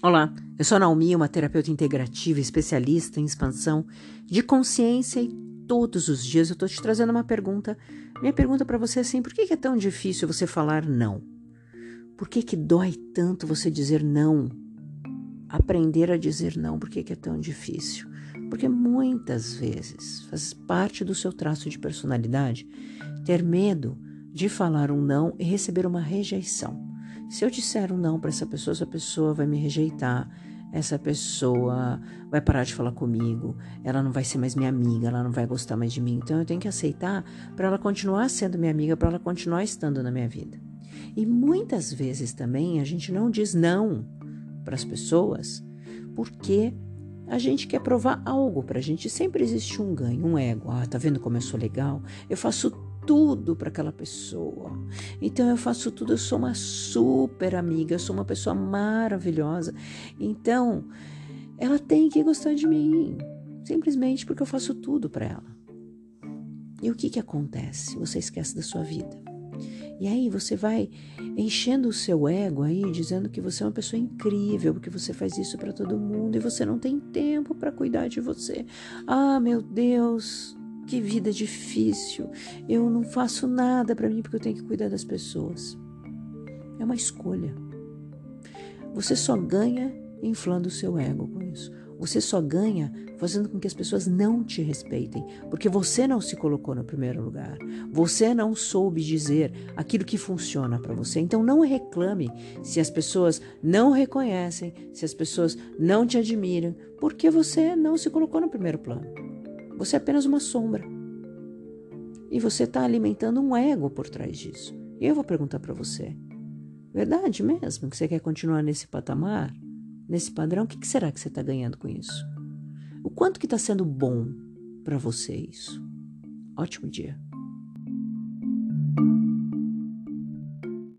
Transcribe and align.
Olá, 0.00 0.32
eu 0.56 0.64
sou 0.64 0.76
a 0.76 0.78
Naomi, 0.78 1.16
uma 1.16 1.26
terapeuta 1.26 1.72
integrativa, 1.72 2.38
especialista 2.38 3.18
em 3.18 3.24
expansão 3.24 3.84
de 4.24 4.44
consciência 4.44 5.20
e 5.20 5.28
todos 5.66 6.06
os 6.06 6.24
dias 6.24 6.48
eu 6.48 6.52
estou 6.52 6.68
te 6.68 6.80
trazendo 6.80 7.10
uma 7.10 7.24
pergunta. 7.24 7.76
Minha 8.20 8.32
pergunta 8.32 8.64
para 8.64 8.78
você 8.78 9.00
é 9.00 9.02
assim: 9.02 9.20
por 9.20 9.34
que 9.34 9.52
é 9.52 9.56
tão 9.56 9.76
difícil 9.76 10.28
você 10.28 10.46
falar 10.46 10.86
não? 10.86 11.20
Por 12.16 12.28
que, 12.28 12.44
que 12.44 12.54
dói 12.54 12.92
tanto 13.12 13.44
você 13.44 13.72
dizer 13.72 14.04
não? 14.04 14.48
Aprender 15.48 16.12
a 16.12 16.16
dizer 16.16 16.56
não, 16.56 16.78
por 16.78 16.88
que, 16.88 17.02
que 17.02 17.14
é 17.14 17.16
tão 17.16 17.40
difícil? 17.40 18.08
Porque 18.50 18.68
muitas 18.68 19.54
vezes 19.54 20.22
faz 20.30 20.54
parte 20.54 21.04
do 21.04 21.14
seu 21.14 21.32
traço 21.32 21.68
de 21.68 21.76
personalidade 21.76 22.68
ter 23.24 23.42
medo 23.42 23.98
de 24.32 24.48
falar 24.48 24.92
um 24.92 25.02
não 25.02 25.34
e 25.40 25.42
receber 25.42 25.86
uma 25.86 26.00
rejeição. 26.00 26.87
Se 27.28 27.44
eu 27.44 27.50
disser 27.50 27.92
um 27.92 27.98
não 27.98 28.18
para 28.18 28.30
essa 28.30 28.46
pessoa, 28.46 28.72
essa 28.72 28.86
pessoa 28.86 29.34
vai 29.34 29.46
me 29.46 29.58
rejeitar, 29.58 30.28
essa 30.72 30.98
pessoa 30.98 32.00
vai 32.30 32.40
parar 32.40 32.64
de 32.64 32.74
falar 32.74 32.92
comigo, 32.92 33.56
ela 33.84 34.02
não 34.02 34.10
vai 34.12 34.24
ser 34.24 34.38
mais 34.38 34.54
minha 34.54 34.68
amiga, 34.68 35.08
ela 35.08 35.22
não 35.22 35.30
vai 35.30 35.46
gostar 35.46 35.76
mais 35.76 35.92
de 35.92 36.00
mim. 36.00 36.20
Então 36.22 36.38
eu 36.38 36.44
tenho 36.44 36.60
que 36.60 36.68
aceitar 36.68 37.24
para 37.54 37.68
ela 37.68 37.78
continuar 37.78 38.28
sendo 38.30 38.58
minha 38.58 38.70
amiga, 38.70 38.96
para 38.96 39.08
ela 39.08 39.18
continuar 39.18 39.62
estando 39.62 40.02
na 40.02 40.10
minha 40.10 40.28
vida. 40.28 40.58
E 41.16 41.26
muitas 41.26 41.92
vezes 41.92 42.32
também 42.32 42.80
a 42.80 42.84
gente 42.84 43.12
não 43.12 43.30
diz 43.30 43.54
não 43.54 44.06
para 44.64 44.74
as 44.74 44.84
pessoas 44.84 45.62
porque 46.14 46.74
a 47.26 47.38
gente 47.38 47.66
quer 47.66 47.80
provar 47.80 48.22
algo 48.24 48.62
para 48.62 48.78
a 48.78 48.82
gente. 48.82 49.10
Sempre 49.10 49.44
existe 49.44 49.80
um 49.82 49.94
ganho, 49.94 50.26
um 50.26 50.38
ego. 50.38 50.70
Ah, 50.70 50.86
tá 50.86 50.96
vendo 50.96 51.20
como 51.20 51.36
eu 51.36 51.42
sou 51.42 51.60
legal? 51.60 52.02
Eu 52.28 52.36
faço 52.36 52.72
tudo 53.08 53.56
para 53.56 53.70
aquela 53.70 53.90
pessoa. 53.90 54.70
Então 55.18 55.48
eu 55.48 55.56
faço 55.56 55.90
tudo, 55.90 56.12
eu 56.12 56.18
sou 56.18 56.38
uma 56.38 56.52
super 56.52 57.54
amiga, 57.54 57.94
eu 57.94 57.98
sou 57.98 58.14
uma 58.14 58.24
pessoa 58.24 58.54
maravilhosa. 58.54 59.74
Então 60.20 60.84
ela 61.56 61.78
tem 61.78 62.10
que 62.10 62.22
gostar 62.22 62.52
de 62.52 62.66
mim, 62.66 63.16
simplesmente 63.64 64.26
porque 64.26 64.42
eu 64.42 64.46
faço 64.46 64.74
tudo 64.74 65.08
para 65.08 65.24
ela. 65.24 65.58
E 66.82 66.90
o 66.90 66.94
que 66.94 67.08
que 67.08 67.18
acontece? 67.18 67.96
Você 67.96 68.18
esquece 68.18 68.54
da 68.54 68.60
sua 68.62 68.82
vida. 68.82 69.18
E 69.98 70.06
aí 70.06 70.28
você 70.28 70.54
vai 70.54 70.90
enchendo 71.34 71.88
o 71.88 71.92
seu 71.94 72.28
ego 72.28 72.62
aí, 72.62 72.92
dizendo 72.92 73.30
que 73.30 73.40
você 73.40 73.62
é 73.62 73.66
uma 73.66 73.72
pessoa 73.72 73.98
incrível, 73.98 74.74
porque 74.74 74.90
você 74.90 75.14
faz 75.14 75.38
isso 75.38 75.56
para 75.56 75.72
todo 75.72 75.98
mundo 75.98 76.36
e 76.36 76.40
você 76.40 76.66
não 76.66 76.78
tem 76.78 77.00
tempo 77.00 77.54
para 77.54 77.72
cuidar 77.72 78.06
de 78.08 78.20
você. 78.20 78.66
Ah, 79.06 79.40
meu 79.40 79.62
Deus, 79.62 80.57
que 80.88 81.00
vida 81.00 81.30
difícil. 81.30 82.30
Eu 82.68 82.88
não 82.88 83.04
faço 83.04 83.46
nada 83.46 83.94
para 83.94 84.08
mim 84.08 84.22
porque 84.22 84.36
eu 84.36 84.40
tenho 84.40 84.56
que 84.56 84.62
cuidar 84.62 84.88
das 84.88 85.04
pessoas. 85.04 85.78
É 86.78 86.84
uma 86.84 86.94
escolha. 86.94 87.54
Você 88.94 89.14
só 89.14 89.36
ganha 89.36 89.94
inflando 90.22 90.68
o 90.68 90.72
seu 90.72 90.98
ego 90.98 91.28
com 91.28 91.42
isso. 91.42 91.70
Você 91.98 92.20
só 92.20 92.40
ganha 92.40 92.92
fazendo 93.18 93.48
com 93.48 93.58
que 93.58 93.66
as 93.66 93.74
pessoas 93.74 94.06
não 94.06 94.44
te 94.44 94.62
respeitem, 94.62 95.26
porque 95.50 95.68
você 95.68 96.06
não 96.06 96.20
se 96.20 96.36
colocou 96.36 96.72
no 96.72 96.84
primeiro 96.84 97.20
lugar. 97.20 97.58
Você 97.90 98.32
não 98.32 98.54
soube 98.54 99.02
dizer 99.02 99.52
aquilo 99.76 100.04
que 100.04 100.16
funciona 100.16 100.78
para 100.78 100.94
você. 100.94 101.18
Então 101.18 101.42
não 101.42 101.60
reclame 101.60 102.30
se 102.62 102.78
as 102.78 102.88
pessoas 102.88 103.42
não 103.60 103.90
reconhecem, 103.90 104.72
se 104.92 105.04
as 105.04 105.12
pessoas 105.12 105.58
não 105.76 106.06
te 106.06 106.16
admiram, 106.16 106.74
porque 107.00 107.28
você 107.30 107.74
não 107.74 107.96
se 107.96 108.08
colocou 108.08 108.40
no 108.40 108.48
primeiro 108.48 108.78
plano. 108.78 109.27
Você 109.78 109.94
é 109.94 109.98
apenas 109.98 110.26
uma 110.26 110.40
sombra. 110.40 110.84
E 112.30 112.40
você 112.40 112.64
está 112.64 112.82
alimentando 112.82 113.40
um 113.40 113.56
ego 113.56 113.88
por 113.88 114.08
trás 114.08 114.36
disso. 114.36 114.74
E 115.00 115.06
eu 115.06 115.14
vou 115.14 115.22
perguntar 115.22 115.60
para 115.60 115.72
você: 115.72 116.16
verdade 116.92 117.44
mesmo 117.44 117.88
que 117.88 117.96
você 117.96 118.08
quer 118.08 118.20
continuar 118.20 118.60
nesse 118.62 118.88
patamar, 118.88 119.54
nesse 120.08 120.32
padrão? 120.32 120.64
O 120.64 120.66
que, 120.66 120.84
será 120.86 121.12
que 121.12 121.20
você 121.20 121.28
está 121.28 121.42
ganhando 121.42 121.78
com 121.78 121.88
isso? 121.88 122.26
O 123.04 123.08
quanto 123.08 123.38
que 123.38 123.46
está 123.46 123.56
sendo 123.56 123.84
bom 123.84 124.26
para 124.82 124.98
você 124.98 125.34
isso? 125.34 125.80
Ótimo 126.56 126.90
dia. 126.90 127.16